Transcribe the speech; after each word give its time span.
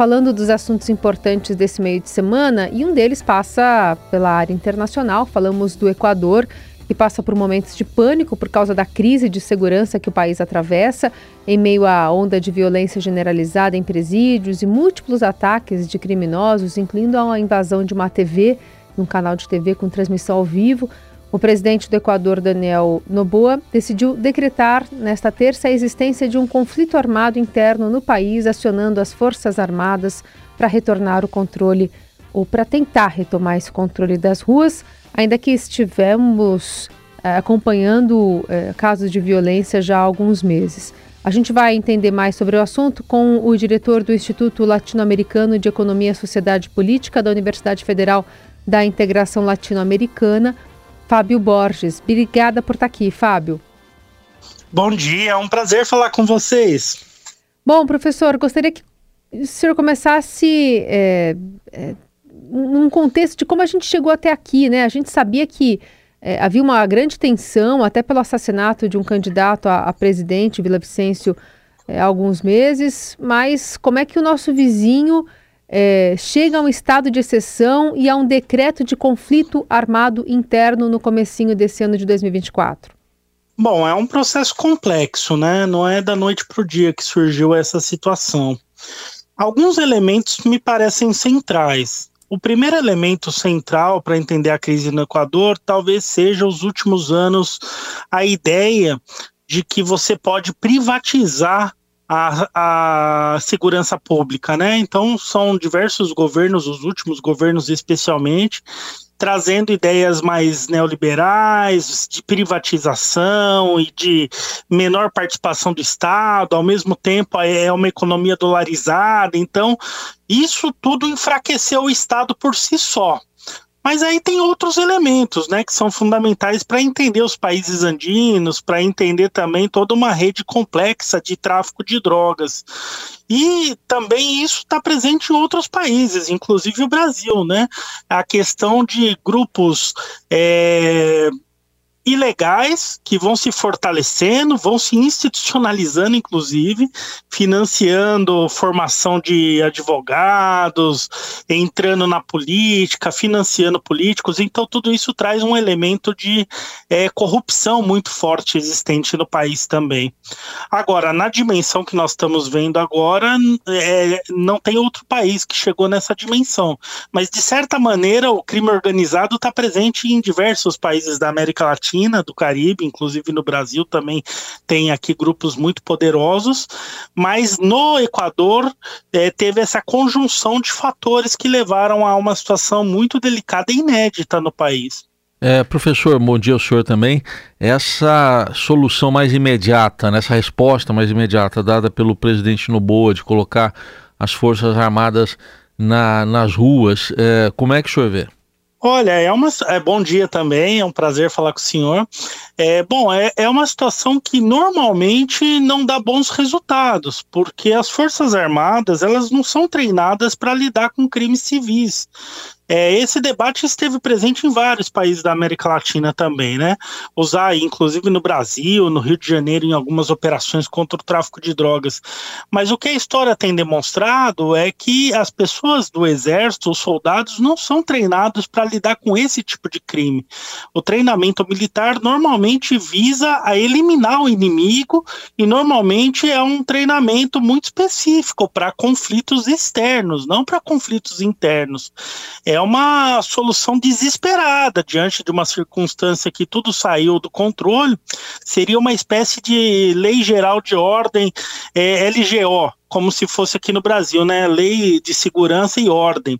falando 0.00 0.32
dos 0.32 0.48
assuntos 0.48 0.88
importantes 0.88 1.54
desse 1.54 1.82
meio 1.82 2.00
de 2.00 2.08
semana 2.08 2.70
e 2.72 2.86
um 2.86 2.94
deles 2.94 3.20
passa 3.20 3.98
pela 4.10 4.30
área 4.30 4.50
internacional. 4.50 5.26
Falamos 5.26 5.76
do 5.76 5.90
Equador, 5.90 6.48
que 6.88 6.94
passa 6.94 7.22
por 7.22 7.34
momentos 7.34 7.76
de 7.76 7.84
pânico 7.84 8.34
por 8.34 8.48
causa 8.48 8.74
da 8.74 8.86
crise 8.86 9.28
de 9.28 9.42
segurança 9.42 10.00
que 10.00 10.08
o 10.08 10.12
país 10.12 10.40
atravessa, 10.40 11.12
em 11.46 11.58
meio 11.58 11.84
à 11.84 12.10
onda 12.10 12.40
de 12.40 12.50
violência 12.50 12.98
generalizada 12.98 13.76
em 13.76 13.82
presídios 13.82 14.62
e 14.62 14.66
múltiplos 14.66 15.22
ataques 15.22 15.86
de 15.86 15.98
criminosos, 15.98 16.78
incluindo 16.78 17.18
a 17.18 17.38
invasão 17.38 17.84
de 17.84 17.92
uma 17.92 18.08
TV, 18.08 18.56
um 18.96 19.04
canal 19.04 19.36
de 19.36 19.46
TV 19.46 19.74
com 19.74 19.90
transmissão 19.90 20.38
ao 20.38 20.44
vivo. 20.46 20.88
O 21.32 21.38
presidente 21.38 21.88
do 21.88 21.94
Equador, 21.94 22.40
Daniel 22.40 23.02
Noboa, 23.08 23.60
decidiu 23.72 24.16
decretar 24.16 24.84
nesta 24.90 25.30
terça 25.30 25.68
a 25.68 25.70
existência 25.70 26.28
de 26.28 26.36
um 26.36 26.46
conflito 26.46 26.96
armado 26.96 27.38
interno 27.38 27.88
no 27.88 28.00
país, 28.00 28.46
acionando 28.46 29.00
as 29.00 29.12
Forças 29.12 29.58
Armadas 29.58 30.24
para 30.58 30.66
retornar 30.66 31.24
o 31.24 31.28
controle 31.28 31.90
ou 32.32 32.44
para 32.44 32.64
tentar 32.64 33.08
retomar 33.08 33.56
esse 33.56 33.70
controle 33.70 34.18
das 34.18 34.40
ruas, 34.40 34.84
ainda 35.14 35.38
que 35.38 35.52
estivemos 35.52 36.88
eh, 37.22 37.36
acompanhando 37.36 38.44
eh, 38.48 38.72
casos 38.76 39.10
de 39.10 39.20
violência 39.20 39.80
já 39.80 39.98
há 39.98 40.00
alguns 40.00 40.42
meses. 40.42 40.92
A 41.22 41.30
gente 41.30 41.52
vai 41.52 41.74
entender 41.74 42.10
mais 42.10 42.34
sobre 42.34 42.56
o 42.56 42.60
assunto 42.60 43.04
com 43.04 43.46
o 43.46 43.56
diretor 43.56 44.02
do 44.02 44.12
Instituto 44.12 44.64
Latino-Americano 44.64 45.58
de 45.58 45.68
Economia, 45.68 46.14
Sociedade 46.14 46.68
e 46.68 46.70
Política 46.70 47.22
da 47.22 47.30
Universidade 47.30 47.84
Federal 47.84 48.24
da 48.66 48.84
Integração 48.84 49.44
Latino-Americana, 49.44 50.56
Fábio 51.10 51.40
Borges. 51.40 52.00
Obrigada 52.00 52.62
por 52.62 52.76
estar 52.76 52.86
aqui, 52.86 53.10
Fábio. 53.10 53.60
Bom 54.70 54.92
dia, 54.92 55.32
é 55.32 55.36
um 55.36 55.48
prazer 55.48 55.84
falar 55.84 56.10
com 56.10 56.24
vocês. 56.24 57.04
Bom, 57.66 57.84
professor, 57.84 58.38
gostaria 58.38 58.70
que 58.70 58.84
o 59.32 59.44
senhor 59.44 59.74
começasse 59.74 60.84
é, 60.86 61.34
é, 61.72 61.96
num 62.48 62.88
contexto 62.88 63.40
de 63.40 63.44
como 63.44 63.60
a 63.60 63.66
gente 63.66 63.86
chegou 63.86 64.12
até 64.12 64.30
aqui, 64.30 64.70
né? 64.70 64.84
A 64.84 64.88
gente 64.88 65.10
sabia 65.10 65.44
que 65.48 65.80
é, 66.22 66.40
havia 66.40 66.62
uma 66.62 66.86
grande 66.86 67.18
tensão, 67.18 67.82
até 67.82 68.04
pelo 68.04 68.20
assassinato 68.20 68.88
de 68.88 68.96
um 68.96 69.02
candidato 69.02 69.66
a, 69.68 69.80
a 69.80 69.92
presidente, 69.92 70.62
Vila 70.62 70.78
Vicêncio, 70.78 71.36
é, 71.88 72.00
há 72.00 72.04
alguns 72.04 72.40
meses, 72.40 73.16
mas 73.18 73.76
como 73.76 73.98
é 73.98 74.04
que 74.04 74.16
o 74.16 74.22
nosso 74.22 74.54
vizinho 74.54 75.26
é, 75.72 76.16
chega 76.18 76.58
a 76.58 76.60
um 76.60 76.68
estado 76.68 77.12
de 77.12 77.20
exceção 77.20 77.96
e 77.96 78.08
a 78.08 78.16
um 78.16 78.26
decreto 78.26 78.82
de 78.82 78.96
conflito 78.96 79.64
armado 79.70 80.24
interno 80.26 80.88
no 80.88 80.98
comecinho 80.98 81.54
desse 81.54 81.84
ano 81.84 81.96
de 81.96 82.04
2024? 82.04 82.92
Bom, 83.56 83.86
é 83.86 83.94
um 83.94 84.06
processo 84.06 84.54
complexo, 84.56 85.36
né? 85.36 85.66
Não 85.66 85.86
é 85.86 86.02
da 86.02 86.16
noite 86.16 86.44
para 86.48 86.62
o 86.62 86.66
dia 86.66 86.92
que 86.92 87.04
surgiu 87.04 87.54
essa 87.54 87.78
situação. 87.78 88.58
Alguns 89.36 89.78
elementos 89.78 90.38
me 90.44 90.58
parecem 90.58 91.12
centrais. 91.12 92.10
O 92.28 92.38
primeiro 92.38 92.76
elemento 92.76 93.30
central 93.30 94.02
para 94.02 94.16
entender 94.16 94.50
a 94.50 94.58
crise 94.58 94.90
no 94.90 95.02
Equador 95.02 95.58
talvez 95.58 96.04
seja 96.04 96.46
os 96.46 96.62
últimos 96.62 97.12
anos 97.12 97.60
a 98.10 98.24
ideia 98.24 99.00
de 99.48 99.62
que 99.62 99.82
você 99.82 100.16
pode 100.16 100.52
privatizar 100.54 101.74
a, 102.12 103.34
a 103.36 103.40
segurança 103.40 103.96
pública, 103.96 104.56
né? 104.56 104.76
Então 104.76 105.16
são 105.16 105.56
diversos 105.56 106.10
governos, 106.10 106.66
os 106.66 106.82
últimos 106.82 107.20
governos 107.20 107.68
especialmente, 107.68 108.64
trazendo 109.16 109.72
ideias 109.72 110.20
mais 110.20 110.66
neoliberais, 110.66 112.08
de 112.10 112.20
privatização 112.20 113.78
e 113.78 113.92
de 113.94 114.28
menor 114.68 115.12
participação 115.12 115.72
do 115.72 115.80
Estado, 115.80 116.56
ao 116.56 116.64
mesmo 116.64 116.96
tempo 116.96 117.40
é 117.40 117.72
uma 117.72 117.86
economia 117.86 118.36
dolarizada, 118.36 119.38
então 119.38 119.78
isso 120.28 120.74
tudo 120.80 121.06
enfraqueceu 121.06 121.84
o 121.84 121.90
Estado 121.90 122.34
por 122.34 122.56
si 122.56 122.76
só. 122.76 123.20
Mas 123.82 124.02
aí 124.02 124.20
tem 124.20 124.40
outros 124.40 124.76
elementos, 124.76 125.48
né, 125.48 125.64
que 125.64 125.72
são 125.72 125.90
fundamentais 125.90 126.62
para 126.62 126.82
entender 126.82 127.22
os 127.22 127.36
países 127.36 127.82
andinos, 127.82 128.60
para 128.60 128.82
entender 128.82 129.30
também 129.30 129.68
toda 129.68 129.94
uma 129.94 130.12
rede 130.12 130.44
complexa 130.44 131.20
de 131.20 131.36
tráfico 131.36 131.84
de 131.84 132.00
drogas. 132.00 132.64
E 133.28 133.76
também 133.88 134.42
isso 134.42 134.58
está 134.58 134.80
presente 134.80 135.32
em 135.32 135.36
outros 135.36 135.66
países, 135.66 136.28
inclusive 136.28 136.82
o 136.82 136.88
Brasil, 136.88 137.44
né? 137.44 137.66
A 138.08 138.22
questão 138.22 138.84
de 138.84 139.16
grupos 139.24 139.94
é, 140.30 141.30
ilegais 142.04 142.98
que 143.04 143.18
vão 143.18 143.36
se 143.36 143.52
fortalecendo, 143.52 144.56
vão 144.56 144.78
se 144.78 144.96
institucionalizando, 144.96 146.16
inclusive, 146.16 146.88
financiando 147.30 148.48
formação 148.48 149.20
de 149.20 149.62
advogados, 149.62 151.10
entrando 151.48 152.06
na 152.06 152.20
política, 152.20 153.12
financiando 153.12 153.80
políticos. 153.80 154.40
Então, 154.40 154.66
tudo 154.66 154.92
isso 154.92 155.12
traz 155.12 155.42
um 155.42 155.56
elemento 155.56 156.14
de 156.14 156.46
é, 156.88 157.08
corrupção 157.10 157.82
muito 157.82 158.10
forte 158.10 158.56
existente 158.56 159.16
no 159.16 159.26
país 159.26 159.66
também. 159.66 160.12
Agora, 160.70 161.12
na 161.12 161.28
dimensão 161.28 161.84
que 161.84 161.94
nós 161.94 162.12
estamos 162.12 162.48
vendo 162.48 162.78
agora, 162.78 163.36
é, 163.68 164.22
não 164.30 164.58
tem 164.58 164.78
outro 164.78 165.04
país 165.06 165.44
que 165.44 165.54
chegou 165.54 165.88
nessa 165.88 166.14
dimensão. 166.14 166.78
Mas, 167.12 167.28
de 167.28 167.42
certa 167.42 167.78
maneira, 167.78 168.30
o 168.30 168.42
crime 168.42 168.70
organizado 168.70 169.36
está 169.36 169.52
presente 169.52 170.08
em 170.08 170.20
diversos 170.20 170.78
países 170.78 171.18
da 171.18 171.28
América 171.28 171.66
Latina 171.66 171.89
Latina, 171.90 172.22
do 172.22 172.32
Caribe, 172.32 172.84
inclusive 172.84 173.32
no 173.32 173.42
Brasil 173.42 173.84
também 173.84 174.22
tem 174.66 174.90
aqui 174.90 175.14
grupos 175.14 175.56
muito 175.56 175.82
poderosos, 175.82 176.68
mas 177.14 177.58
no 177.58 177.98
Equador 177.98 178.72
é, 179.12 179.30
teve 179.30 179.60
essa 179.60 179.82
conjunção 179.82 180.60
de 180.60 180.70
fatores 180.70 181.34
que 181.34 181.48
levaram 181.48 182.06
a 182.06 182.14
uma 182.16 182.34
situação 182.36 182.84
muito 182.84 183.18
delicada 183.18 183.72
e 183.72 183.78
inédita 183.78 184.40
no 184.40 184.52
país. 184.52 185.04
É, 185.40 185.64
professor, 185.64 186.18
bom 186.18 186.38
dia 186.38 186.52
ao 186.52 186.58
senhor 186.58 186.84
também. 186.84 187.22
Essa 187.58 188.50
solução 188.54 189.10
mais 189.10 189.32
imediata, 189.32 190.10
nessa 190.10 190.34
resposta 190.34 190.92
mais 190.92 191.10
imediata 191.10 191.62
dada 191.62 191.90
pelo 191.90 192.14
presidente 192.14 192.70
Noboa 192.70 193.14
de 193.14 193.24
colocar 193.24 193.74
as 194.18 194.32
Forças 194.32 194.76
Armadas 194.76 195.38
na, 195.78 196.26
nas 196.26 196.54
ruas, 196.54 197.10
é, 197.16 197.50
como 197.56 197.72
é 197.72 197.82
que 197.82 197.88
o 197.88 197.92
senhor 197.92 198.10
vê? 198.10 198.28
Olha, 198.82 199.10
é 199.10 199.30
uma 199.30 199.48
é 199.66 199.78
bom 199.78 200.02
dia 200.02 200.26
também, 200.26 200.80
é 200.80 200.84
um 200.84 200.90
prazer 200.90 201.30
falar 201.30 201.52
com 201.52 201.58
o 201.58 201.62
senhor. 201.62 202.08
É 202.56 202.82
bom, 202.82 203.12
é, 203.12 203.30
é 203.36 203.46
uma 203.46 203.66
situação 203.66 204.18
que 204.18 204.40
normalmente 204.40 205.60
não 205.60 205.84
dá 205.84 206.00
bons 206.00 206.30
resultados, 206.30 207.22
porque 207.30 207.72
as 207.74 207.90
forças 207.90 208.34
armadas 208.34 209.02
elas 209.02 209.30
não 209.30 209.44
são 209.44 209.68
treinadas 209.68 210.34
para 210.34 210.54
lidar 210.54 210.90
com 210.90 211.06
crimes 211.06 211.42
civis. 211.42 212.08
É, 212.72 212.96
esse 212.96 213.20
debate 213.20 213.66
esteve 213.66 213.98
presente 213.98 214.46
em 214.46 214.50
vários 214.50 214.88
países 214.88 215.24
da 215.24 215.32
América 215.32 215.68
Latina 215.68 216.14
também, 216.14 216.56
né? 216.56 216.76
Usar, 217.16 217.56
inclusive 217.56 218.08
no 218.08 218.20
Brasil, 218.20 218.88
no 218.88 219.00
Rio 219.00 219.18
de 219.18 219.26
Janeiro, 219.26 219.66
em 219.66 219.72
algumas 219.72 220.08
operações 220.08 220.68
contra 220.68 220.96
o 220.96 221.02
tráfico 221.02 221.40
de 221.40 221.52
drogas. 221.52 222.00
Mas 222.48 222.70
o 222.70 222.78
que 222.78 222.88
a 222.88 222.92
história 222.92 223.34
tem 223.34 223.56
demonstrado 223.56 224.54
é 224.54 224.70
que 224.70 225.12
as 225.12 225.30
pessoas 225.30 225.90
do 225.90 226.06
exército, 226.06 226.70
os 226.70 226.78
soldados, 226.78 227.40
não 227.40 227.56
são 227.56 227.82
treinados 227.82 228.46
para 228.46 228.66
lidar 228.66 228.94
com 228.94 229.18
esse 229.18 229.42
tipo 229.42 229.68
de 229.68 229.80
crime. 229.80 230.24
O 230.72 230.80
treinamento 230.80 231.44
militar 231.48 231.98
normalmente 232.00 232.78
visa 232.78 233.40
a 233.42 233.58
eliminar 233.58 234.22
o 234.22 234.28
inimigo 234.28 235.04
e 235.36 235.44
normalmente 235.44 236.30
é 236.30 236.40
um 236.40 236.62
treinamento 236.62 237.40
muito 237.40 237.64
específico 237.64 238.48
para 238.48 238.70
conflitos 238.70 239.48
externos, 239.48 240.24
não 240.24 240.44
para 240.44 240.60
conflitos 240.60 241.20
internos. 241.20 241.92
É 242.46 242.59
é 242.60 242.62
uma 242.62 243.22
solução 243.22 243.78
desesperada 243.78 244.84
diante 244.86 245.24
de 245.24 245.30
uma 245.30 245.46
circunstância 245.46 246.30
que 246.30 246.44
tudo 246.44 246.72
saiu 246.72 247.18
do 247.18 247.30
controle, 247.30 247.98
seria 248.44 248.78
uma 248.78 248.92
espécie 248.92 249.40
de 249.40 249.94
lei 249.96 250.22
geral 250.22 250.60
de 250.60 250.76
ordem 250.76 251.32
é, 251.74 252.10
LGO, 252.10 252.70
como 252.90 253.12
se 253.12 253.26
fosse 253.26 253.56
aqui 253.56 253.72
no 253.72 253.80
Brasil, 253.80 254.24
né? 254.24 254.48
Lei 254.48 255.00
de 255.00 255.14
segurança 255.14 255.80
e 255.80 255.88
ordem. 255.88 256.38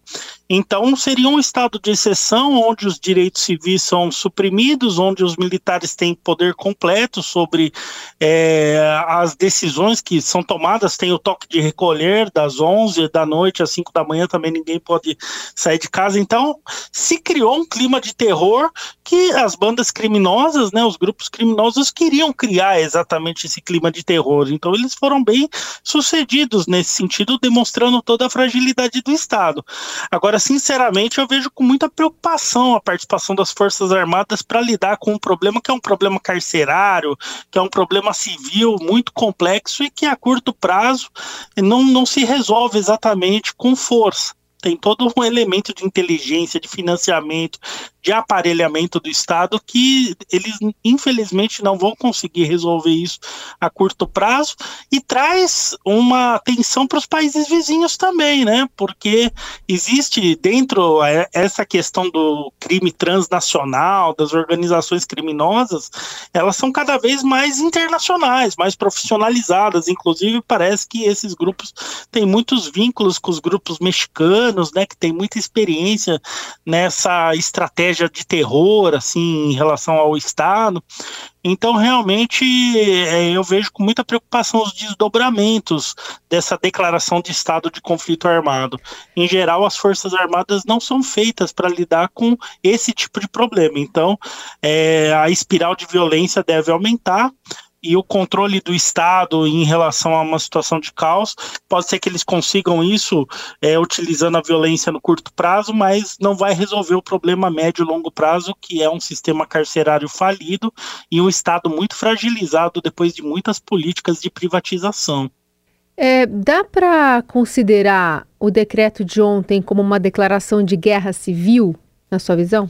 Então, 0.53 0.97
seria 0.97 1.29
um 1.29 1.39
estado 1.39 1.79
de 1.79 1.93
exceção 1.93 2.61
onde 2.61 2.85
os 2.85 2.99
direitos 2.99 3.43
civis 3.43 3.83
são 3.85 4.11
suprimidos, 4.11 4.99
onde 4.99 5.23
os 5.23 5.37
militares 5.37 5.95
têm 5.95 6.13
poder 6.13 6.55
completo 6.55 7.23
sobre 7.23 7.73
é, 8.19 9.01
as 9.07 9.37
decisões 9.37 10.01
que 10.01 10.21
são 10.21 10.43
tomadas. 10.43 10.97
Tem 10.97 11.13
o 11.13 11.21
toque 11.21 11.47
de 11.49 11.61
recolher 11.61 12.33
das 12.33 12.59
11 12.59 13.09
da 13.13 13.25
noite 13.25 13.63
às 13.63 13.71
5 13.71 13.93
da 13.93 14.03
manhã, 14.03 14.27
também 14.27 14.51
ninguém 14.51 14.81
pode 14.81 15.17
sair 15.55 15.79
de 15.79 15.89
casa. 15.89 16.19
Então, 16.19 16.59
se 16.91 17.19
criou 17.19 17.55
um 17.55 17.65
clima 17.65 18.01
de 18.01 18.13
terror 18.13 18.73
que 19.05 19.31
as 19.33 19.55
bandas 19.55 19.93
criminosas, 19.93 20.73
né, 20.73 20.85
os 20.85 20.97
grupos 20.97 21.29
criminosos 21.29 21.93
queriam 21.93 22.33
criar 22.33 22.81
exatamente 22.81 23.47
esse 23.47 23.61
clima 23.61 23.91
de 23.91 24.03
terror. 24.03 24.49
Então, 24.51 24.75
eles 24.75 24.95
foram 24.95 25.23
bem 25.23 25.49
sucedidos 25.85 26.40
nesse 26.67 26.93
sentido, 26.93 27.39
demonstrando 27.39 28.03
toda 28.03 28.27
a 28.27 28.31
fragilidade 28.31 29.03
do 29.03 29.13
Estado. 29.13 29.65
Agora, 30.11 30.39
sinceramente, 30.39 31.19
eu 31.19 31.27
vejo 31.27 31.51
com 31.51 31.65
muita 31.65 31.89
preocupação 31.89 32.75
a 32.75 32.81
participação 32.81 33.35
das 33.35 33.53
Forças 33.53 33.93
Armadas 33.93 34.43
para 34.43 34.61
lidar 34.61 34.97
com 34.97 35.13
um 35.15 35.19
problema 35.19 35.61
que 35.61 35.71
é 35.71 35.75
um 35.75 35.81
problema 35.81 36.21
carcerário, 36.21 37.17
que 37.51 37.59
é 37.59 37.63
um 37.63 37.69
problema 37.69 38.13
civil 38.13 38.77
muito 38.81 39.13
complexo 39.13 39.83
e 39.83 39.91
que 39.91 40.07
a 40.07 40.17
curto 40.17 40.53
prazo 40.53 41.09
não, 41.57 41.83
não 41.85 42.07
se 42.07 42.25
resolve 42.25 42.79
exatamente 42.79 43.55
com 43.55 43.75
força 43.77 44.40
tem 44.61 44.77
todo 44.77 45.13
um 45.17 45.25
elemento 45.25 45.75
de 45.75 45.85
inteligência, 45.85 46.61
de 46.61 46.69
financiamento, 46.69 47.59
de 48.03 48.13
aparelhamento 48.13 48.99
do 48.99 49.09
Estado 49.09 49.61
que 49.65 50.17
eles 50.33 50.57
infelizmente 50.85 51.63
não 51.63 51.77
vão 51.77 51.95
conseguir 51.95 52.45
resolver 52.45 52.91
isso 52.91 53.19
a 53.61 53.69
curto 53.69 54.07
prazo 54.07 54.57
e 54.91 55.01
traz 55.01 55.77
uma 55.85 56.39
tensão 56.39 56.87
para 56.87 56.99
os 56.99 57.07
países 57.07 57.49
vizinhos 57.49 57.97
também, 57.97 58.45
né? 58.45 58.69
Porque 58.77 59.31
existe 59.69 60.35
dentro 60.37 61.01
essa 61.33 61.65
questão 61.65 62.09
do 62.09 62.53
crime 62.59 62.91
transnacional, 62.91 64.15
das 64.15 64.33
organizações 64.33 65.05
criminosas, 65.05 65.91
elas 66.33 66.57
são 66.57 66.73
cada 66.73 66.99
vez 66.99 67.23
mais 67.23 67.59
internacionais, 67.59 68.57
mais 68.57 68.75
profissionalizadas, 68.75 69.89
inclusive 69.89 70.41
parece 70.43 70.89
que 70.89 71.05
esses 71.05 71.35
grupos 71.35 71.75
têm 72.11 72.25
muitos 72.25 72.69
vínculos 72.69 73.19
com 73.19 73.31
os 73.31 73.39
grupos 73.39 73.79
mexicanos, 73.79 74.50
né, 74.75 74.87
que 74.87 74.97
tem 74.97 75.13
muita 75.13 75.39
experiência 75.39 76.21
nessa 76.65 77.35
estratégia 77.35 77.71
estratégia 77.71 78.09
de 78.09 78.27
terror, 78.27 78.95
assim, 78.95 79.51
em 79.51 79.53
relação 79.53 79.95
ao 79.95 80.17
Estado. 80.17 80.83
Então, 81.43 81.75
realmente, 81.77 82.45
é, 82.79 83.31
eu 83.31 83.43
vejo 83.43 83.73
com 83.73 83.83
muita 83.83 84.05
preocupação 84.05 84.63
os 84.63 84.73
desdobramentos 84.73 85.95
dessa 86.29 86.59
declaração 86.61 87.21
de 87.21 87.33
estado 87.33 87.71
de 87.71 87.81
conflito 87.81 88.29
armado. 88.29 88.79
Em 89.17 89.27
geral, 89.27 89.65
as 89.65 89.77
Forças 89.77 90.13
Armadas 90.13 90.65
não 90.67 90.79
são 90.79 91.03
feitas 91.03 91.53
para 91.53 91.69
lidar 91.69 92.11
com 92.13 92.37
esse 92.63 92.93
tipo 92.93 93.21
de 93.21 93.29
problema. 93.29 93.79
Então, 93.79 94.19
é, 94.63 95.13
a 95.15 95.31
espiral 95.31 95.75
de 95.75 95.87
violência 95.87 96.43
deve 96.43 96.71
aumentar 96.71 97.31
e 97.83 97.97
o 97.97 98.03
controle 98.03 98.61
do 98.61 98.75
Estado 98.75 99.47
em 99.47 99.65
relação 99.65 100.15
a 100.15 100.23
uma 100.23 100.39
situação 100.39 100.79
de 100.79 100.93
caos. 100.93 101.35
Pode 101.69 101.89
ser 101.89 101.99
que 101.99 102.09
eles 102.09 102.23
consigam 102.23 102.83
isso 102.85 103.27
é, 103.61 103.79
utilizando 103.79 104.37
a 104.37 104.43
violência 104.43 104.93
no 104.93 105.01
curto 105.01 105.33
prazo, 105.33 105.73
mas 105.73 106.17
não 106.21 106.37
vai 106.37 106.53
resolver 106.55 106.95
o 106.95 107.03
problema 107.03 107.51
médio 107.51 107.83
e 107.83 107.87
longo 107.87 108.11
prazo, 108.11 108.55
que 108.61 108.83
é 108.83 108.91
um 108.91 109.01
sistema 109.01 109.47
carcerário 109.47 110.09
falido 110.09 110.73
e 111.11 111.21
um 111.21 111.29
Estado 111.29 111.71
muito 111.71 111.95
fragilizado 111.95 112.81
depois 112.81 113.15
de 113.15 113.23
muitas 113.23 113.59
políticas 113.59 114.21
de 114.21 114.31
privatização. 114.31 115.31
É, 115.97 116.25
dá 116.25 116.65
para 116.65 117.23
considerar 117.23 118.27
o 118.39 118.51
decreto 118.51 119.05
de 119.05 119.21
ontem 119.21 119.61
como 119.61 119.83
uma 119.83 120.01
declaração 120.01 120.63
de 120.63 120.75
guerra 120.75 121.13
civil, 121.13 121.77
na 122.11 122.19
sua 122.19 122.37
visão? 122.37 122.69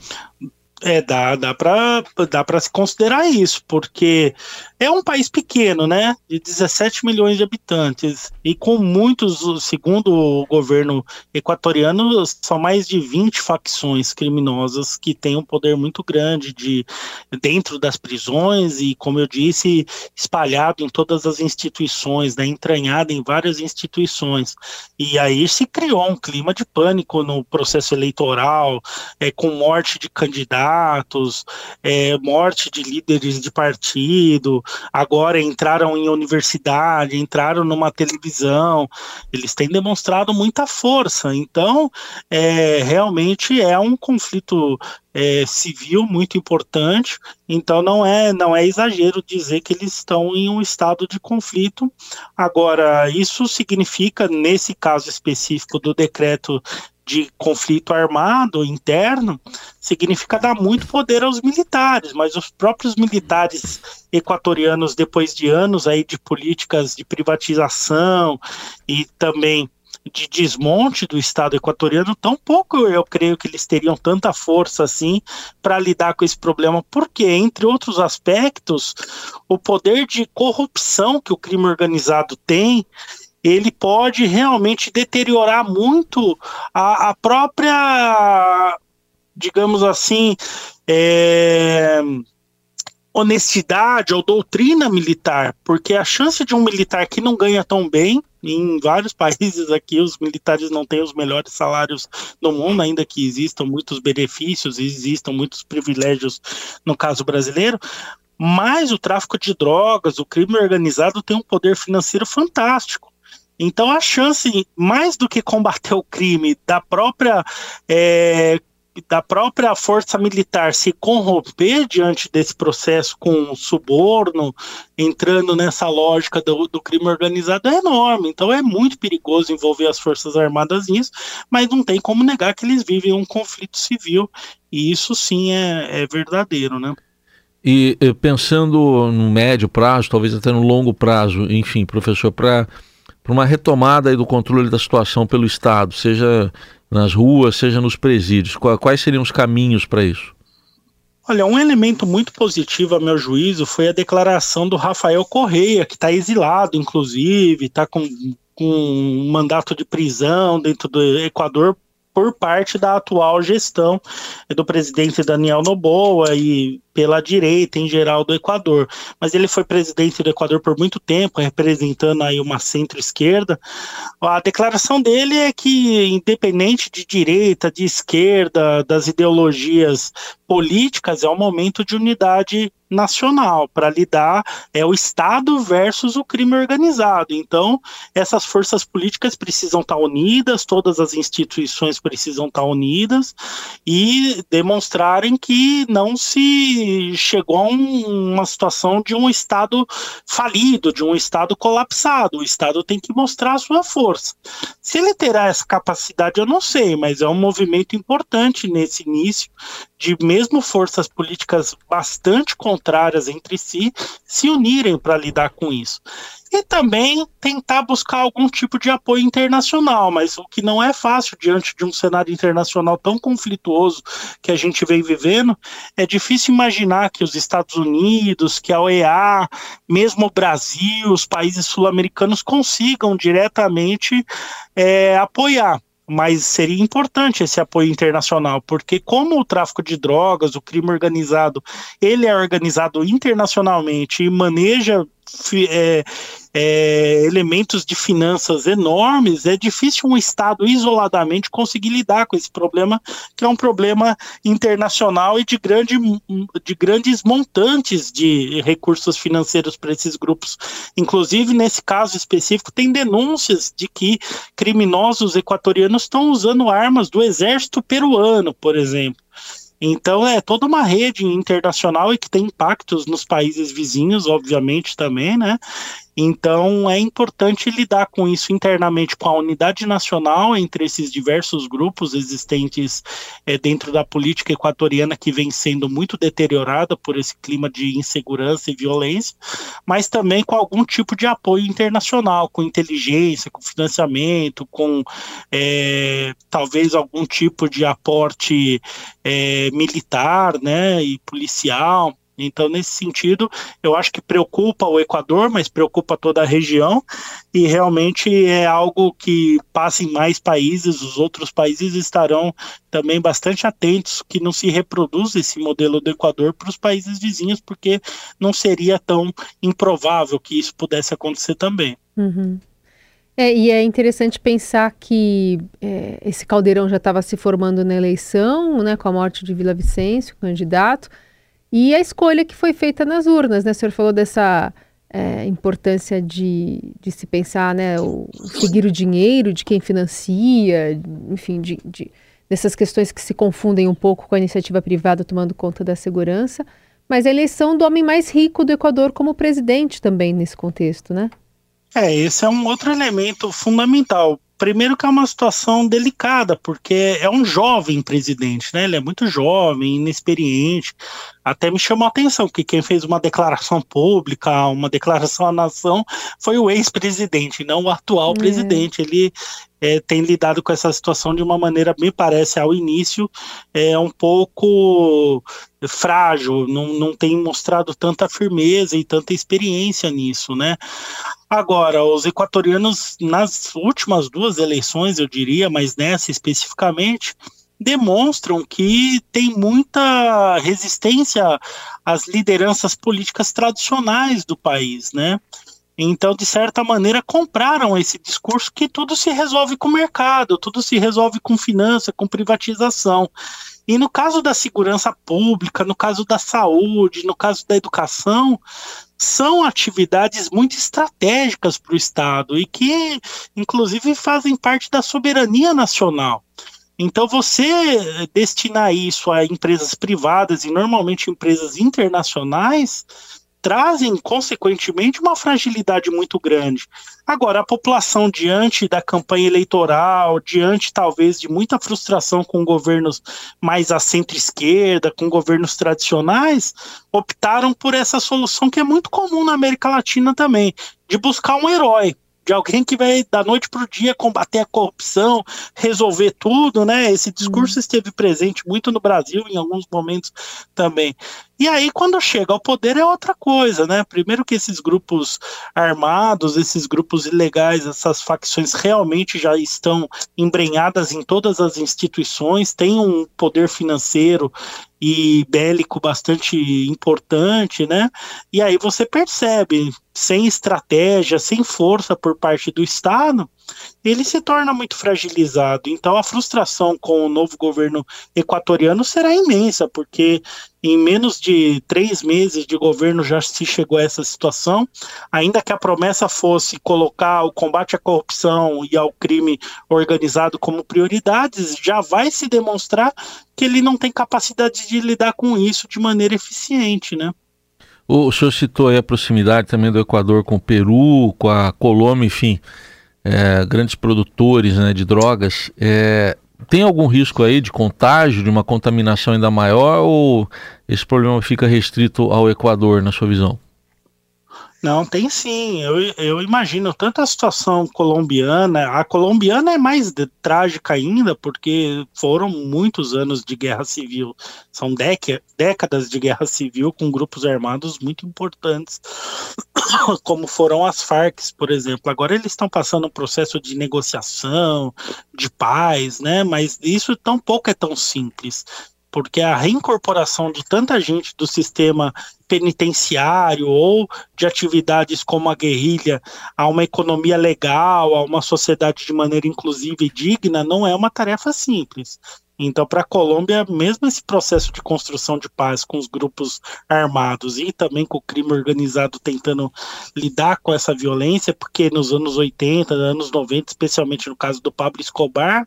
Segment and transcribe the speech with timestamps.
[0.83, 4.35] É, dá, dá para dá se considerar isso, porque
[4.79, 6.17] é um país pequeno, né?
[6.27, 8.33] De 17 milhões de habitantes.
[8.43, 11.05] E com muitos, segundo o governo
[11.35, 16.87] equatoriano, são mais de 20 facções criminosas que têm um poder muito grande de
[17.43, 19.87] dentro das prisões e, como eu disse,
[20.17, 22.47] espalhado em todas as instituições, né?
[22.47, 24.55] entranhado em várias instituições.
[24.99, 28.81] E aí se criou um clima de pânico no processo eleitoral,
[29.19, 30.70] é, com morte de candidatos,
[31.83, 34.63] é, morte de líderes de partido
[34.93, 38.89] agora entraram em universidade, entraram numa televisão,
[39.33, 41.35] eles têm demonstrado muita força.
[41.35, 41.91] Então,
[42.31, 44.79] é, realmente é um conflito
[45.13, 47.19] é, civil muito importante.
[47.49, 51.93] Então, não é não é exagero dizer que eles estão em um estado de conflito.
[52.37, 56.63] Agora, isso significa nesse caso específico do decreto
[57.11, 59.41] de conflito armado interno
[59.81, 66.05] significa dar muito poder aos militares, mas os próprios militares equatorianos, depois de anos aí
[66.05, 68.39] de políticas de privatização
[68.87, 69.69] e também
[70.13, 75.21] de desmonte do Estado equatoriano, tampouco eu creio que eles teriam tanta força assim
[75.61, 78.95] para lidar com esse problema, porque, entre outros aspectos,
[79.49, 82.87] o poder de corrupção que o crime organizado tem
[83.43, 86.39] ele pode realmente deteriorar muito
[86.75, 88.79] a, a própria,
[89.35, 90.37] digamos assim,
[90.87, 92.01] é,
[93.13, 98.23] honestidade ou doutrina militar, porque a chance de um militar que não ganha tão bem,
[98.43, 102.09] em vários países aqui os militares não têm os melhores salários
[102.41, 106.41] do mundo, ainda que existam muitos benefícios e existam muitos privilégios
[106.85, 107.79] no caso brasileiro,
[108.39, 113.10] mas o tráfico de drogas, o crime organizado tem um poder financeiro fantástico.
[113.63, 117.45] Então a chance, mais do que combater o crime, da própria
[117.87, 118.59] é,
[119.07, 124.55] da própria força militar se corromper diante desse processo com suborno,
[124.97, 128.31] entrando nessa lógica do, do, crime organizado é enorme.
[128.31, 131.11] Então é muito perigoso envolver as forças armadas nisso,
[131.51, 134.29] mas não tem como negar que eles vivem um conflito civil
[134.73, 136.95] e isso sim é, é verdadeiro, né?
[137.63, 142.67] E pensando no médio prazo, talvez até no longo prazo, enfim, professor, para
[143.23, 146.53] para uma retomada do controle da situação pelo Estado, seja
[146.91, 148.57] nas ruas, seja nos presídios?
[148.57, 150.35] Quais seriam os caminhos para isso?
[151.29, 155.95] Olha, um elemento muito positivo, a meu juízo, foi a declaração do Rafael Correia, que
[155.95, 158.09] está exilado, inclusive, está com,
[158.55, 161.77] com um mandato de prisão dentro do Equador
[162.13, 164.01] por parte da atual gestão
[164.49, 168.89] do presidente Daniel Noboa e pela direita em geral do Equador.
[169.21, 173.59] Mas ele foi presidente do Equador por muito tempo, representando aí uma centro-esquerda.
[174.21, 180.13] A declaração dele é que, independente de direita, de esquerda, das ideologias
[180.47, 184.43] políticas, é um momento de unidade nacional para lidar
[184.75, 187.33] é o Estado versus o crime organizado.
[187.33, 187.81] Então,
[188.15, 193.35] essas forças políticas precisam estar unidas, todas as instituições precisam estar unidas
[193.87, 196.80] e demonstrarem que não se
[197.17, 199.87] chegou a um, uma situação de um Estado
[200.27, 202.39] falido, de um Estado colapsado.
[202.39, 204.35] O Estado tem que mostrar a sua força.
[204.81, 209.51] Se ele terá essa capacidade, eu não sei, mas é um movimento importante nesse início
[210.01, 213.93] de mesmo forças políticas bastante contrárias entre si
[214.25, 216.01] se unirem para lidar com isso.
[216.51, 221.37] E também tentar buscar algum tipo de apoio internacional, mas o que não é fácil
[221.39, 224.03] diante de um cenário internacional tão conflituoso
[224.41, 225.57] que a gente vem vivendo,
[225.97, 229.47] é difícil imaginar que os Estados Unidos, que a OEA,
[229.87, 234.25] mesmo o Brasil, os países sul-americanos consigam diretamente
[234.75, 240.61] é, apoiar mas seria importante esse apoio internacional, porque como o tráfico de drogas, o
[240.61, 241.63] crime organizado,
[242.01, 245.07] ele é organizado internacionalmente e maneja
[245.69, 246.05] é,
[246.53, 253.01] é, elementos de finanças enormes, é difícil um Estado isoladamente conseguir lidar com esse problema,
[253.37, 255.97] que é um problema internacional e de, grande,
[256.65, 260.59] de grandes montantes de recursos financeiros para esses grupos.
[260.97, 264.19] Inclusive, nesse caso específico, tem denúncias de que
[264.57, 269.23] criminosos equatorianos estão usando armas do exército peruano, por exemplo.
[269.81, 275.39] Então é toda uma rede internacional e que tem impactos nos países vizinhos, obviamente, também,
[275.39, 275.59] né?
[276.23, 282.13] Então é importante lidar com isso internamente, com a unidade nacional entre esses diversos grupos
[282.13, 283.03] existentes
[283.47, 288.71] é, dentro da política equatoriana que vem sendo muito deteriorada por esse clima de insegurança
[288.71, 289.35] e violência,
[289.87, 295.03] mas também com algum tipo de apoio internacional, com inteligência, com financiamento, com
[295.51, 298.81] é, talvez algum tipo de aporte
[299.25, 302.15] é, militar né, e policial
[302.47, 303.51] então, nesse sentido,
[303.83, 307.03] eu acho que preocupa o Equador, mas preocupa toda a região,
[307.53, 312.55] e realmente é algo que passa em mais países, os outros países estarão
[312.91, 317.61] também bastante atentos que não se reproduza esse modelo do Equador para os países vizinhos,
[317.61, 318.01] porque
[318.39, 319.33] não seria tão
[319.63, 321.97] improvável que isso pudesse acontecer também.
[322.17, 322.59] Uhum.
[323.37, 328.83] É, e é interessante pensar que é, esse caldeirão já estava se formando na eleição,
[328.83, 331.09] né, com a morte de Vila Vicêncio, candidato,
[331.73, 333.71] e a escolha que foi feita nas urnas, né?
[333.71, 334.73] O senhor falou dessa
[335.13, 338.01] é, importância de, de se pensar, né?
[338.01, 338.29] O,
[338.61, 341.01] seguir o dinheiro de quem financia,
[341.31, 342.11] enfim, de, de,
[342.49, 346.65] dessas questões que se confundem um pouco com a iniciativa privada tomando conta da segurança.
[347.09, 351.31] Mas a eleição do homem mais rico do Equador como presidente também nesse contexto, né?
[351.95, 354.41] É, esse é um outro elemento fundamental.
[354.61, 358.85] Primeiro que é uma situação delicada, porque é um jovem presidente, né?
[358.85, 360.93] Ele é muito jovem, inexperiente.
[361.43, 366.05] Até me chamou a atenção que quem fez uma declaração pública, uma declaração à nação,
[366.39, 368.35] foi o ex-presidente, não o atual é.
[368.35, 369.01] presidente.
[369.01, 369.33] Ele
[369.81, 373.31] é, tem lidado com essa situação de uma maneira, me parece, ao início,
[373.73, 375.43] é um pouco
[375.89, 380.77] frágil, não, não tem mostrado tanta firmeza e tanta experiência nisso, né?
[381.53, 387.35] Agora, os equatorianos, nas últimas duas eleições, eu diria, mas nessa especificamente,
[387.79, 391.59] demonstram que tem muita resistência
[392.05, 395.41] às lideranças políticas tradicionais do país, né?
[395.99, 400.81] Então, de certa maneira, compraram esse discurso que tudo se resolve com o mercado, tudo
[400.81, 403.29] se resolve com finança, com privatização.
[403.89, 408.59] E no caso da segurança pública, no caso da saúde, no caso da educação,
[409.21, 413.21] são atividades muito estratégicas para o Estado e que,
[413.55, 416.43] inclusive, fazem parte da soberania nacional.
[416.99, 423.05] Então, você destinar isso a empresas privadas e normalmente empresas internacionais
[423.63, 426.87] trazem, consequentemente, uma fragilidade muito grande.
[427.27, 433.23] Agora, a população, diante da campanha eleitoral, diante talvez de muita frustração com governos
[433.61, 436.75] mais à centro-esquerda, com governos tradicionais,
[437.13, 440.75] optaram por essa solução que é muito comum na América Latina também,
[441.09, 444.67] de buscar um herói de alguém que vai da noite para o dia combater a
[444.67, 447.13] corrupção, resolver tudo, né?
[447.13, 447.81] Esse discurso uhum.
[447.81, 450.33] esteve presente muito no Brasil em alguns momentos
[450.75, 451.15] também.
[451.61, 454.03] E aí, quando chega ao poder, é outra coisa, né?
[454.03, 455.39] Primeiro que esses grupos
[455.75, 462.99] armados, esses grupos ilegais, essas facções realmente já estão embrenhadas em todas as instituições, têm
[462.99, 464.51] um poder financeiro
[464.99, 466.57] e bélico bastante
[466.89, 468.09] importante, né?
[468.51, 473.47] E aí você percebe, sem estratégia, sem força por parte do Estado,
[474.05, 475.89] ele se torna muito fragilizado.
[475.89, 480.43] Então a frustração com o novo governo equatoriano será imensa, porque
[480.83, 484.89] em menos de três meses de governo já se chegou a essa situação.
[485.31, 489.59] Ainda que a promessa fosse colocar o combate à corrupção e ao crime
[489.89, 493.13] organizado como prioridades, já vai se demonstrar
[493.55, 497.31] que ele não tem capacidade de lidar com isso de maneira eficiente, né?
[498.13, 502.27] O senhor citou aí a proximidade também do Equador com o Peru, com a Colômbia,
[502.27, 502.59] enfim,
[503.25, 505.71] é, grandes produtores né, de drogas.
[505.79, 506.37] É,
[506.69, 510.49] tem algum risco aí de contágio, de uma contaminação ainda maior, ou
[510.89, 513.59] esse problema fica restrito ao Equador, na sua visão?
[514.83, 515.83] Não, tem sim.
[515.83, 518.99] Eu, eu imagino tanto a situação colombiana.
[518.99, 524.35] A colombiana é mais de, trágica ainda, porque foram muitos anos de guerra civil.
[524.73, 529.01] São décadas de guerra civil com grupos armados muito importantes,
[530.25, 532.11] como foram as Farc, por exemplo.
[532.11, 534.95] Agora eles estão passando um processo de negociação,
[535.37, 536.43] de paz, né?
[536.43, 538.65] Mas isso tampouco é tão simples
[539.11, 542.13] porque a reincorporação de tanta gente do sistema
[542.47, 546.21] penitenciário ou de atividades como a guerrilha
[546.57, 551.11] a uma economia legal, a uma sociedade de maneira inclusiva e digna, não é uma
[551.11, 552.19] tarefa simples.
[552.63, 557.59] Então, para a Colômbia, mesmo esse processo de construção de paz com os grupos armados
[557.59, 559.73] e também com o crime organizado tentando
[560.15, 565.01] lidar com essa violência, porque nos anos 80, anos 90, especialmente no caso do Pablo
[565.01, 565.67] Escobar,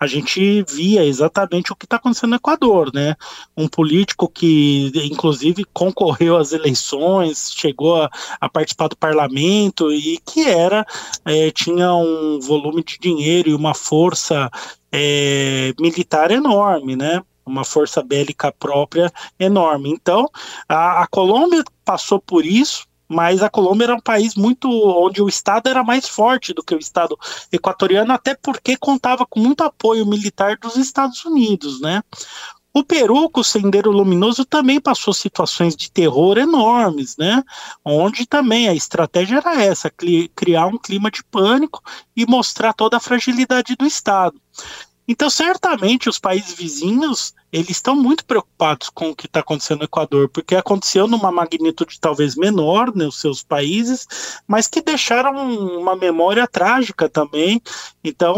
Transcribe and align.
a 0.00 0.06
gente 0.08 0.64
via 0.68 1.04
exatamente 1.04 1.72
o 1.72 1.76
que 1.76 1.86
está 1.86 1.96
acontecendo 1.96 2.30
no 2.30 2.36
Equador, 2.36 2.92
né? 2.92 3.14
Um 3.56 3.68
político 3.68 4.28
que, 4.28 4.90
inclusive, 5.04 5.64
concorreu 5.72 6.36
às 6.36 6.50
eleições, 6.50 7.52
chegou 7.54 8.02
a, 8.02 8.10
a 8.40 8.48
participar 8.48 8.88
do 8.88 8.96
parlamento 8.96 9.92
e 9.92 10.18
que 10.26 10.42
era, 10.48 10.84
é, 11.24 11.52
tinha 11.52 11.94
um 11.94 12.40
volume 12.40 12.82
de 12.82 12.98
dinheiro 12.98 13.48
e 13.48 13.54
uma 13.54 13.74
força 13.74 14.50
é, 14.92 15.72
militar 15.80 16.30
enorme, 16.30 16.94
né? 16.94 17.22
Uma 17.44 17.64
força 17.64 18.02
bélica 18.02 18.52
própria 18.52 19.10
enorme. 19.38 19.90
Então, 19.90 20.28
a, 20.68 21.02
a 21.02 21.06
Colômbia 21.08 21.64
passou 21.84 22.20
por 22.20 22.44
isso, 22.44 22.86
mas 23.08 23.42
a 23.42 23.50
Colômbia 23.50 23.86
era 23.86 23.94
um 23.94 24.00
país 24.00 24.34
muito 24.34 24.68
onde 24.70 25.20
o 25.20 25.28
Estado 25.28 25.68
era 25.68 25.82
mais 25.82 26.06
forte 26.08 26.52
do 26.52 26.62
que 26.62 26.74
o 26.74 26.78
Estado 26.78 27.18
equatoriano, 27.50 28.12
até 28.12 28.34
porque 28.34 28.76
contava 28.76 29.26
com 29.26 29.40
muito 29.40 29.64
apoio 29.64 30.06
militar 30.06 30.56
dos 30.56 30.76
Estados 30.76 31.24
Unidos, 31.24 31.80
né? 31.80 32.02
O 32.74 32.82
Peru, 32.82 33.28
com 33.28 33.40
o 33.40 33.44
Sendeiro 33.44 33.90
Luminoso, 33.90 34.46
também 34.46 34.80
passou 34.80 35.12
situações 35.12 35.76
de 35.76 35.90
terror 35.90 36.38
enormes, 36.38 37.16
né? 37.18 37.42
Onde 37.84 38.26
também 38.26 38.66
a 38.66 38.74
estratégia 38.74 39.36
era 39.36 39.62
essa: 39.62 39.92
criar 40.34 40.66
um 40.66 40.78
clima 40.78 41.10
de 41.10 41.22
pânico 41.24 41.82
e 42.16 42.24
mostrar 42.24 42.72
toda 42.72 42.96
a 42.96 43.00
fragilidade 43.00 43.76
do 43.76 43.84
Estado. 43.84 44.40
Então, 45.06 45.28
certamente, 45.28 46.08
os 46.08 46.18
países 46.18 46.54
vizinhos 46.54 47.34
eles 47.52 47.70
estão 47.70 47.94
muito 47.94 48.24
preocupados 48.24 48.88
com 48.88 49.10
o 49.10 49.14
que 49.14 49.26
está 49.26 49.40
acontecendo 49.40 49.80
no 49.80 49.84
Equador, 49.84 50.28
porque 50.30 50.56
aconteceu 50.56 51.06
numa 51.06 51.30
magnitude 51.30 52.00
talvez 52.00 52.34
menor 52.34 52.94
nos 52.94 53.20
seus 53.20 53.42
países, 53.42 54.08
mas 54.46 54.66
que 54.66 54.80
deixaram 54.80 55.34
uma 55.78 55.94
memória 55.94 56.48
trágica 56.48 57.10
também. 57.10 57.60
Então, 58.02 58.36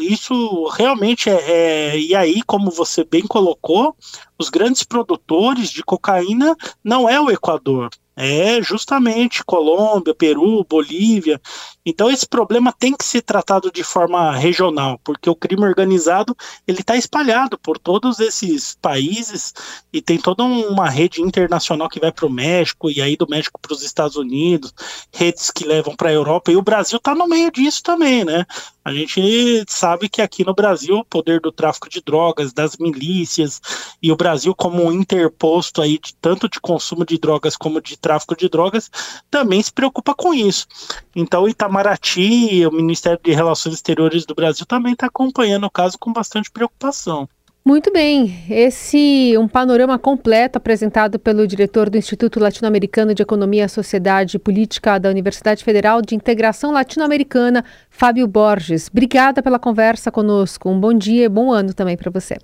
isso 0.00 0.66
realmente 0.76 1.30
é, 1.30 1.92
é. 1.92 1.98
E 1.98 2.14
aí, 2.14 2.42
como 2.42 2.70
você 2.70 3.04
bem 3.04 3.22
colocou, 3.22 3.96
os 4.38 4.48
grandes 4.48 4.82
produtores 4.82 5.70
de 5.70 5.84
cocaína 5.84 6.56
não 6.82 7.08
é 7.08 7.20
o 7.20 7.30
Equador, 7.30 7.90
é 8.16 8.62
justamente 8.62 9.44
Colômbia, 9.44 10.14
Peru, 10.14 10.64
Bolívia. 10.64 11.40
Então 11.84 12.10
esse 12.10 12.26
problema 12.26 12.72
tem 12.72 12.96
que 12.96 13.04
ser 13.04 13.20
tratado 13.20 13.70
de 13.70 13.84
forma 13.84 14.34
regional, 14.34 14.98
porque 15.04 15.28
o 15.28 15.36
crime 15.36 15.64
organizado 15.64 16.34
ele 16.66 16.80
está 16.80 16.96
espalhado 16.96 17.58
por 17.58 17.78
todos 17.78 18.18
esses 18.18 18.55
países 18.80 19.52
e 19.92 20.00
tem 20.00 20.18
toda 20.18 20.42
uma 20.42 20.88
rede 20.88 21.20
internacional 21.20 21.88
que 21.88 22.00
vai 22.00 22.12
para 22.12 22.26
o 22.26 22.30
México 22.30 22.90
e 22.90 23.00
aí 23.00 23.16
do 23.16 23.26
México 23.28 23.60
para 23.60 23.72
os 23.72 23.82
Estados 23.82 24.16
Unidos, 24.16 24.72
redes 25.12 25.50
que 25.50 25.64
levam 25.64 25.94
para 25.94 26.08
a 26.08 26.12
Europa 26.12 26.50
e 26.50 26.56
o 26.56 26.62
Brasil 26.62 26.98
está 26.98 27.14
no 27.14 27.28
meio 27.28 27.50
disso 27.50 27.82
também, 27.82 28.24
né? 28.24 28.44
A 28.84 28.92
gente 28.92 29.64
sabe 29.66 30.08
que 30.08 30.22
aqui 30.22 30.44
no 30.44 30.54
Brasil 30.54 30.98
o 30.98 31.04
poder 31.04 31.40
do 31.40 31.50
tráfico 31.50 31.88
de 31.88 32.00
drogas, 32.00 32.52
das 32.52 32.76
milícias 32.76 33.60
e 34.00 34.12
o 34.12 34.16
Brasil 34.16 34.54
como 34.54 34.84
um 34.84 34.92
interposto 34.92 35.82
aí 35.82 35.98
de, 35.98 36.14
tanto 36.14 36.48
de 36.48 36.60
consumo 36.60 37.04
de 37.04 37.18
drogas 37.18 37.56
como 37.56 37.80
de 37.80 37.96
tráfico 37.96 38.36
de 38.36 38.48
drogas 38.48 38.88
também 39.28 39.60
se 39.60 39.72
preocupa 39.72 40.14
com 40.14 40.32
isso. 40.32 40.68
Então 41.16 41.48
Itamaraty, 41.48 42.64
o 42.64 42.70
Ministério 42.70 43.18
de 43.22 43.32
Relações 43.32 43.74
Exteriores 43.74 44.24
do 44.24 44.36
Brasil 44.36 44.64
também 44.64 44.92
está 44.92 45.06
acompanhando 45.06 45.64
o 45.64 45.70
caso 45.70 45.98
com 45.98 46.12
bastante 46.12 46.48
preocupação. 46.50 47.28
Muito 47.66 47.92
bem, 47.92 48.44
esse 48.48 49.36
um 49.36 49.48
panorama 49.48 49.98
completo 49.98 50.56
apresentado 50.56 51.18
pelo 51.18 51.48
diretor 51.48 51.90
do 51.90 51.98
Instituto 51.98 52.38
Latino-Americano 52.38 53.12
de 53.12 53.24
Economia, 53.24 53.68
Sociedade 53.68 54.36
e 54.36 54.38
Política 54.38 55.00
da 55.00 55.10
Universidade 55.10 55.64
Federal 55.64 56.00
de 56.00 56.14
Integração 56.14 56.70
Latino-Americana, 56.70 57.64
Fábio 57.90 58.28
Borges. 58.28 58.86
Obrigada 58.88 59.42
pela 59.42 59.58
conversa 59.58 60.12
conosco. 60.12 60.70
Um 60.70 60.78
bom 60.78 60.94
dia 60.94 61.24
e 61.24 61.28
bom 61.28 61.50
ano 61.50 61.74
também 61.74 61.96
para 61.96 62.08
você. 62.08 62.38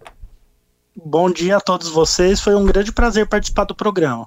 Bom 0.97 1.31
dia 1.31 1.59
a 1.59 1.61
todos 1.61 1.89
vocês. 1.89 2.41
Foi 2.41 2.57
um 2.57 2.65
grande 2.65 2.91
prazer 2.91 3.29
participar 3.29 3.63
do 3.63 3.77
programa. 3.77 4.27